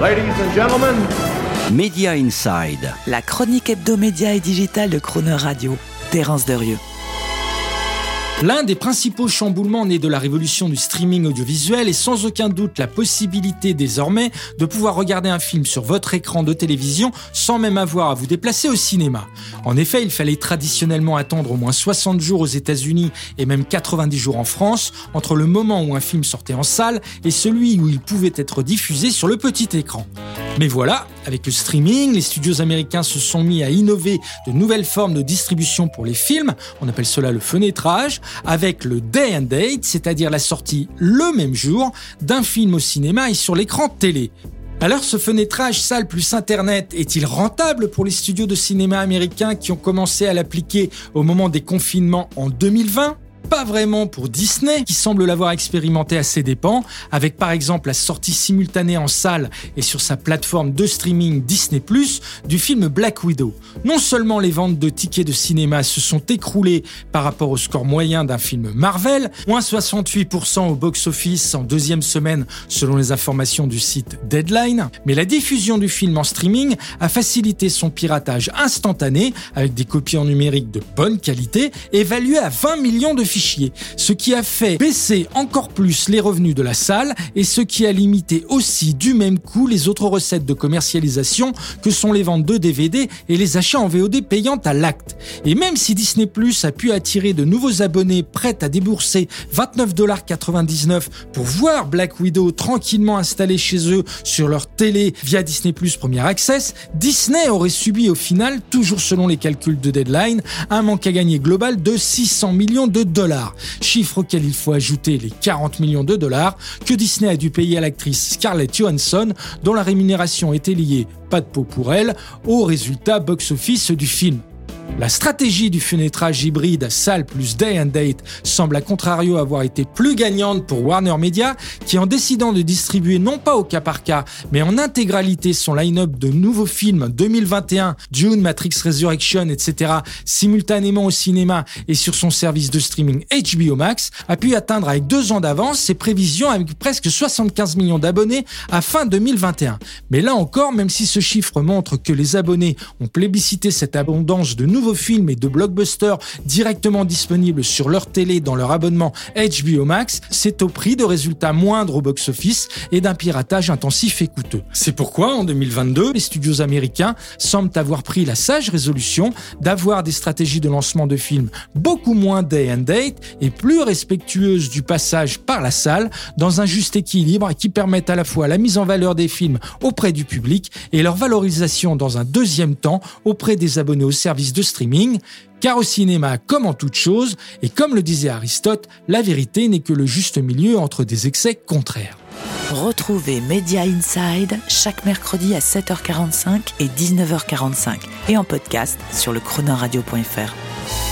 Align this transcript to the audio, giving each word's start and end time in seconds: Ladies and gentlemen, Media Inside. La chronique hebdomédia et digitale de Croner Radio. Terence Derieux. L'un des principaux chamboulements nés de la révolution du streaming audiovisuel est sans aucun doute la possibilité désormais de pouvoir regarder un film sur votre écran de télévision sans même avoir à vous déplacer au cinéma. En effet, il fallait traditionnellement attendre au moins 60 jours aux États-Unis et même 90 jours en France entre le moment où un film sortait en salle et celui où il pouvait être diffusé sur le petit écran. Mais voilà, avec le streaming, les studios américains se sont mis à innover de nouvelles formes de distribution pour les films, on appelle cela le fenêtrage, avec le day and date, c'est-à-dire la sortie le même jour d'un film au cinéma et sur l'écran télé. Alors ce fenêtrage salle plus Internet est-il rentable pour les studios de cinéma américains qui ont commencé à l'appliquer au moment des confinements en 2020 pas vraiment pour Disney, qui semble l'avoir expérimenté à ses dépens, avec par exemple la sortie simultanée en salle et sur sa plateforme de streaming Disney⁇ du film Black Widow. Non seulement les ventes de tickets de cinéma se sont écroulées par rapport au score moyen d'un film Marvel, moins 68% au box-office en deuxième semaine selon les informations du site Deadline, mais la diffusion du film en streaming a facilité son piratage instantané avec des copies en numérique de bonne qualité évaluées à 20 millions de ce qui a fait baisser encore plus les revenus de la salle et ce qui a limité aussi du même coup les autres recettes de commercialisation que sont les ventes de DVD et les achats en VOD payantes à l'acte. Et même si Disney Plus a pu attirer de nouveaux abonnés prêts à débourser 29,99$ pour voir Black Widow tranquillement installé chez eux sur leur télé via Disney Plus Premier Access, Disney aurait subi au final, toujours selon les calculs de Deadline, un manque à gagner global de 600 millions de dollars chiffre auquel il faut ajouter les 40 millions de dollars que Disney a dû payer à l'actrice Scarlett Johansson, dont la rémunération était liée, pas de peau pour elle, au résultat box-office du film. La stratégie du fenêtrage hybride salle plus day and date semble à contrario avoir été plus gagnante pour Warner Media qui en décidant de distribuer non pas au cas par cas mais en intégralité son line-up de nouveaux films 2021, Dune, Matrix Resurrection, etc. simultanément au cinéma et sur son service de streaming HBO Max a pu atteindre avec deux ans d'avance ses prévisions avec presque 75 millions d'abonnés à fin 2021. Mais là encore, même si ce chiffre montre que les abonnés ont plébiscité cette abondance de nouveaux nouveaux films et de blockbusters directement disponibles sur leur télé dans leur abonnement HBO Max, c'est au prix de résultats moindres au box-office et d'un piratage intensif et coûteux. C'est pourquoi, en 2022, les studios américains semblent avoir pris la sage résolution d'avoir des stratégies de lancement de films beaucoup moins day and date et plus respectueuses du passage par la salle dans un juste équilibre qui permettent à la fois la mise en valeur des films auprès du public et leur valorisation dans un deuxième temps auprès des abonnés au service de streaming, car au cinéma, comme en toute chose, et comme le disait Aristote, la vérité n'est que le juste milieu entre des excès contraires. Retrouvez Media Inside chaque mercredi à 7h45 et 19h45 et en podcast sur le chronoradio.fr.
Ladies 0.00 0.32
and 0.40 0.54
gentlemen, 0.54 0.96
Media 1.72 2.16
Inside. 2.16 2.94
La 3.06 3.20
chronique 3.20 3.68
hebdomédia 3.68 4.32
et 4.32 4.40
digitale 4.40 4.88
de 4.88 4.98
Croner 4.98 5.34
Radio. 5.34 5.76
Terence 6.10 6.46
Derieux. 6.46 6.78
L'un 8.42 8.62
des 8.62 8.74
principaux 8.74 9.28
chamboulements 9.28 9.84
nés 9.84 9.98
de 9.98 10.08
la 10.08 10.18
révolution 10.18 10.70
du 10.70 10.76
streaming 10.76 11.26
audiovisuel 11.26 11.90
est 11.90 11.92
sans 11.92 12.24
aucun 12.24 12.48
doute 12.48 12.78
la 12.78 12.86
possibilité 12.86 13.74
désormais 13.74 14.30
de 14.58 14.64
pouvoir 14.64 14.94
regarder 14.94 15.28
un 15.28 15.38
film 15.38 15.66
sur 15.66 15.82
votre 15.82 16.14
écran 16.14 16.42
de 16.42 16.54
télévision 16.54 17.12
sans 17.34 17.58
même 17.58 17.76
avoir 17.76 18.08
à 18.08 18.14
vous 18.14 18.26
déplacer 18.26 18.70
au 18.70 18.76
cinéma. 18.76 19.26
En 19.66 19.76
effet, 19.76 20.02
il 20.02 20.10
fallait 20.10 20.36
traditionnellement 20.36 21.18
attendre 21.18 21.52
au 21.52 21.56
moins 21.56 21.72
60 21.72 22.18
jours 22.22 22.40
aux 22.40 22.46
États-Unis 22.46 23.10
et 23.36 23.44
même 23.44 23.66
90 23.66 24.16
jours 24.16 24.38
en 24.38 24.44
France 24.44 24.94
entre 25.12 25.36
le 25.36 25.44
moment 25.44 25.82
où 25.82 25.94
un 25.94 26.00
film 26.00 26.24
sortait 26.24 26.54
en 26.54 26.62
salle 26.62 27.02
et 27.24 27.30
celui 27.30 27.78
où 27.78 27.88
il 27.90 28.00
pouvait 28.00 28.32
être 28.36 28.62
diffusé 28.62 29.10
sur 29.10 29.28
le 29.28 29.36
petit 29.36 29.68
écran. 29.76 30.06
Mais 30.58 30.68
voilà, 30.68 31.06
avec 31.26 31.46
le 31.46 31.52
streaming, 31.52 32.12
les 32.12 32.20
studios 32.20 32.60
américains 32.60 33.02
se 33.02 33.18
sont 33.18 33.42
mis 33.42 33.62
à 33.62 33.70
innover 33.70 34.18
de 34.46 34.52
nouvelles 34.52 34.84
formes 34.84 35.14
de 35.14 35.22
distribution 35.22 35.88
pour 35.88 36.04
les 36.04 36.14
films, 36.14 36.54
on 36.80 36.88
appelle 36.88 37.06
cela 37.06 37.32
le 37.32 37.38
fenêtrage, 37.38 38.20
avec 38.44 38.84
le 38.84 39.00
day 39.00 39.36
and 39.36 39.42
date, 39.42 39.84
c'est-à-dire 39.84 40.28
la 40.28 40.38
sortie 40.38 40.88
le 40.98 41.34
même 41.34 41.54
jour 41.54 41.92
d'un 42.20 42.42
film 42.42 42.74
au 42.74 42.78
cinéma 42.78 43.30
et 43.30 43.34
sur 43.34 43.54
l'écran 43.54 43.88
télé. 43.88 44.30
Alors 44.82 45.04
ce 45.04 45.18
fenêtrage 45.18 45.80
salle 45.80 46.08
plus 46.08 46.32
Internet 46.32 46.94
est-il 46.94 47.26
rentable 47.26 47.90
pour 47.90 48.04
les 48.04 48.10
studios 48.10 48.46
de 48.46 48.54
cinéma 48.54 49.00
américains 49.00 49.54
qui 49.54 49.72
ont 49.72 49.76
commencé 49.76 50.26
à 50.26 50.32
l'appliquer 50.32 50.88
au 51.12 51.22
moment 51.22 51.50
des 51.50 51.60
confinements 51.60 52.30
en 52.36 52.48
2020 52.48 53.18
pas 53.48 53.64
vraiment 53.64 54.06
pour 54.06 54.28
Disney, 54.28 54.84
qui 54.84 54.94
semble 54.94 55.24
l'avoir 55.24 55.50
expérimenté 55.50 56.16
à 56.16 56.22
ses 56.22 56.42
dépens, 56.42 56.84
avec 57.10 57.36
par 57.36 57.50
exemple 57.50 57.88
la 57.88 57.94
sortie 57.94 58.32
simultanée 58.32 58.96
en 58.96 59.08
salle 59.08 59.50
et 59.76 59.82
sur 59.82 60.00
sa 60.00 60.16
plateforme 60.16 60.72
de 60.72 60.86
streaming 60.86 61.42
Disney⁇ 61.42 61.80
du 62.46 62.58
film 62.58 62.88
Black 62.88 63.24
Widow. 63.24 63.54
Non 63.84 63.98
seulement 63.98 64.38
les 64.38 64.50
ventes 64.50 64.78
de 64.78 64.88
tickets 64.88 65.26
de 65.26 65.32
cinéma 65.32 65.82
se 65.82 66.00
sont 66.00 66.22
écroulées 66.28 66.84
par 67.12 67.24
rapport 67.24 67.50
au 67.50 67.56
score 67.56 67.84
moyen 67.84 68.24
d'un 68.24 68.38
film 68.38 68.70
Marvel, 68.74 69.30
moins 69.46 69.60
68% 69.60 70.68
au 70.68 70.74
box-office 70.74 71.54
en 71.54 71.62
deuxième 71.62 72.02
semaine 72.02 72.46
selon 72.68 72.96
les 72.96 73.12
informations 73.12 73.66
du 73.66 73.78
site 73.78 74.18
Deadline, 74.28 74.90
mais 75.06 75.14
la 75.14 75.24
diffusion 75.24 75.78
du 75.78 75.88
film 75.88 76.16
en 76.18 76.24
streaming 76.24 76.76
a 77.00 77.08
facilité 77.08 77.68
son 77.68 77.90
piratage 77.90 78.50
instantané 78.56 79.34
avec 79.54 79.74
des 79.74 79.84
copies 79.84 80.16
en 80.16 80.24
numérique 80.24 80.70
de 80.70 80.80
bonne 80.96 81.18
qualité 81.18 81.70
évaluées 81.92 82.38
à 82.38 82.48
20 82.48 82.76
millions 82.76 83.14
de 83.14 83.24
ce 83.96 84.12
qui 84.12 84.34
a 84.34 84.42
fait 84.42 84.76
baisser 84.76 85.26
encore 85.34 85.68
plus 85.68 86.08
les 86.08 86.20
revenus 86.20 86.54
de 86.54 86.62
la 86.62 86.74
salle 86.74 87.14
et 87.36 87.44
ce 87.44 87.60
qui 87.60 87.86
a 87.86 87.92
limité 87.92 88.44
aussi 88.48 88.94
du 88.94 89.14
même 89.14 89.38
coup 89.38 89.66
les 89.66 89.88
autres 89.88 90.06
recettes 90.06 90.44
de 90.44 90.54
commercialisation 90.54 91.52
que 91.82 91.90
sont 91.90 92.12
les 92.12 92.22
ventes 92.22 92.44
de 92.44 92.56
DVD 92.56 93.08
et 93.28 93.36
les 93.36 93.56
achats 93.56 93.78
en 93.78 93.88
VOD 93.88 94.22
payantes 94.22 94.66
à 94.66 94.74
l'acte. 94.74 95.16
Et 95.44 95.54
même 95.54 95.76
si 95.76 95.94
Disney 95.94 96.26
Plus 96.26 96.64
a 96.64 96.72
pu 96.72 96.92
attirer 96.92 97.32
de 97.32 97.44
nouveaux 97.44 97.82
abonnés 97.82 98.22
prêts 98.22 98.58
à 98.62 98.68
débourser 98.68 99.28
29,99$ 99.54 101.04
pour 101.32 101.44
voir 101.44 101.86
Black 101.86 102.18
Widow 102.20 102.50
tranquillement 102.50 103.18
installé 103.18 103.58
chez 103.58 103.92
eux 103.92 104.04
sur 104.24 104.48
leur 104.48 104.66
télé 104.66 105.14
via 105.24 105.42
Disney 105.42 105.72
Plus 105.72 105.96
Premier 105.96 106.20
Access, 106.20 106.74
Disney 106.94 107.48
aurait 107.48 107.68
subi 107.68 108.10
au 108.10 108.14
final, 108.14 108.60
toujours 108.70 109.00
selon 109.00 109.28
les 109.28 109.36
calculs 109.36 109.80
de 109.80 109.90
Deadline, 109.90 110.42
un 110.70 110.82
manque 110.82 111.06
à 111.06 111.12
gagner 111.12 111.38
global 111.38 111.80
de 111.82 111.96
600 111.96 112.52
millions 112.52 112.86
de 112.86 113.02
dollars 113.02 113.19
chiffre 113.80 114.18
auquel 114.18 114.44
il 114.44 114.54
faut 114.54 114.72
ajouter 114.72 115.18
les 115.18 115.30
40 115.30 115.80
millions 115.80 116.04
de 116.04 116.16
dollars 116.16 116.56
que 116.84 116.94
Disney 116.94 117.30
a 117.30 117.36
dû 117.36 117.50
payer 117.50 117.78
à 117.78 117.80
l'actrice 117.80 118.34
Scarlett 118.34 118.74
Johansson, 118.74 119.32
dont 119.62 119.74
la 119.74 119.82
rémunération 119.82 120.52
était 120.52 120.74
liée, 120.74 121.06
pas 121.28 121.40
de 121.40 121.46
peau 121.46 121.64
pour 121.64 121.92
elle, 121.92 122.14
au 122.46 122.64
résultat 122.64 123.18
box-office 123.20 123.90
du 123.90 124.06
film. 124.06 124.40
La 124.98 125.08
stratégie 125.08 125.70
du 125.70 125.80
fenêtrage 125.80 126.44
hybride 126.44 126.90
salle 126.90 127.24
plus 127.24 127.56
day 127.56 127.80
and 127.80 127.86
date 127.86 128.22
semble 128.42 128.76
à 128.76 128.82
contrario 128.82 129.38
avoir 129.38 129.62
été 129.62 129.86
plus 129.86 130.14
gagnante 130.14 130.66
pour 130.66 130.84
Warner 130.84 131.16
Media 131.18 131.56
qui 131.86 131.96
en 131.96 132.06
décidant 132.06 132.52
de 132.52 132.60
distribuer 132.60 133.18
non 133.18 133.38
pas 133.38 133.56
au 133.56 133.64
cas 133.64 133.80
par 133.80 134.02
cas 134.02 134.26
mais 134.52 134.60
en 134.60 134.76
intégralité 134.76 135.54
son 135.54 135.72
line-up 135.74 136.18
de 136.18 136.28
nouveaux 136.28 136.66
films 136.66 137.08
2021, 137.08 137.96
Dune, 138.10 138.42
Matrix 138.42 138.74
Resurrection, 138.84 139.48
etc. 139.48 139.92
simultanément 140.26 141.06
au 141.06 141.10
cinéma 141.10 141.64
et 141.88 141.94
sur 141.94 142.14
son 142.14 142.30
service 142.30 142.70
de 142.70 142.78
streaming 142.78 143.24
HBO 143.30 143.76
Max 143.76 144.10
a 144.28 144.36
pu 144.36 144.54
atteindre 144.54 144.88
avec 144.88 145.06
deux 145.06 145.32
ans 145.32 145.40
d'avance 145.40 145.78
ses 145.78 145.94
prévisions 145.94 146.50
avec 146.50 146.78
presque 146.78 147.10
75 147.10 147.76
millions 147.76 147.98
d'abonnés 147.98 148.44
à 148.70 148.82
fin 148.82 149.06
2021. 149.06 149.78
Mais 150.10 150.20
là 150.20 150.34
encore, 150.34 150.72
même 150.72 150.90
si 150.90 151.06
ce 151.06 151.20
chiffre 151.20 151.62
montre 151.62 151.96
que 151.96 152.12
les 152.12 152.36
abonnés 152.36 152.76
ont 153.00 153.06
plébiscité 153.06 153.70
cette 153.70 153.96
abondance 153.96 154.56
de 154.56 154.66
nouveaux 154.66 154.79
nouveaux 154.80 154.94
films 154.94 155.28
et 155.28 155.36
de 155.36 155.46
blockbusters 155.46 156.16
directement 156.46 157.04
disponibles 157.04 157.62
sur 157.62 157.90
leur 157.90 158.06
télé 158.06 158.40
dans 158.40 158.54
leur 158.54 158.70
abonnement 158.70 159.12
HBO 159.36 159.84
Max, 159.84 160.22
c'est 160.30 160.62
au 160.62 160.68
prix 160.68 160.96
de 160.96 161.04
résultats 161.04 161.52
moindres 161.52 161.96
au 161.96 162.00
box-office 162.00 162.68
et 162.90 163.02
d'un 163.02 163.12
piratage 163.14 163.68
intensif 163.68 164.22
et 164.22 164.26
coûteux. 164.26 164.62
C'est 164.72 164.96
pourquoi, 164.96 165.34
en 165.34 165.44
2022, 165.44 166.14
les 166.14 166.20
studios 166.20 166.62
américains 166.62 167.14
semblent 167.36 167.78
avoir 167.78 168.02
pris 168.02 168.24
la 168.24 168.34
sage 168.34 168.70
résolution 168.70 169.34
d'avoir 169.60 170.02
des 170.02 170.12
stratégies 170.12 170.60
de 170.60 170.70
lancement 170.70 171.06
de 171.06 171.18
films 171.18 171.50
beaucoup 171.74 172.14
moins 172.14 172.42
day 172.42 172.72
and 172.72 172.78
date 172.78 173.16
et 173.42 173.50
plus 173.50 173.82
respectueuses 173.82 174.70
du 174.70 174.80
passage 174.80 175.40
par 175.40 175.60
la 175.60 175.70
salle 175.70 176.08
dans 176.38 176.62
un 176.62 176.64
juste 176.64 176.96
équilibre 176.96 177.52
qui 177.52 177.68
permettent 177.68 178.08
à 178.08 178.16
la 178.16 178.24
fois 178.24 178.48
la 178.48 178.56
mise 178.56 178.78
en 178.78 178.86
valeur 178.86 179.14
des 179.14 179.28
films 179.28 179.58
auprès 179.82 180.12
du 180.12 180.24
public 180.24 180.72
et 180.92 181.02
leur 181.02 181.16
valorisation 181.16 181.96
dans 181.96 182.16
un 182.16 182.24
deuxième 182.24 182.76
temps 182.76 183.02
auprès 183.26 183.56
des 183.56 183.78
abonnés 183.78 184.04
au 184.04 184.10
service 184.10 184.54
de 184.54 184.62
streaming, 184.70 185.18
car 185.60 185.76
au 185.76 185.82
cinéma, 185.82 186.38
comme 186.38 186.66
en 186.66 186.74
toute 186.74 186.94
chose, 186.94 187.36
et 187.62 187.68
comme 187.68 187.94
le 187.94 188.02
disait 188.02 188.30
Aristote, 188.30 188.88
la 189.08 189.22
vérité 189.22 189.68
n'est 189.68 189.80
que 189.80 189.92
le 189.92 190.06
juste 190.06 190.38
milieu 190.38 190.78
entre 190.78 191.04
des 191.04 191.26
excès 191.26 191.54
contraires. 191.54 192.16
Retrouvez 192.70 193.40
Media 193.40 193.82
Inside 193.82 194.58
chaque 194.68 195.04
mercredi 195.04 195.54
à 195.54 195.58
7h45 195.58 196.60
et 196.78 196.86
19h45 196.86 197.98
et 198.28 198.36
en 198.36 198.44
podcast 198.44 198.98
sur 199.12 199.32
le 199.32 199.40
chronoradio.fr. 199.40 201.09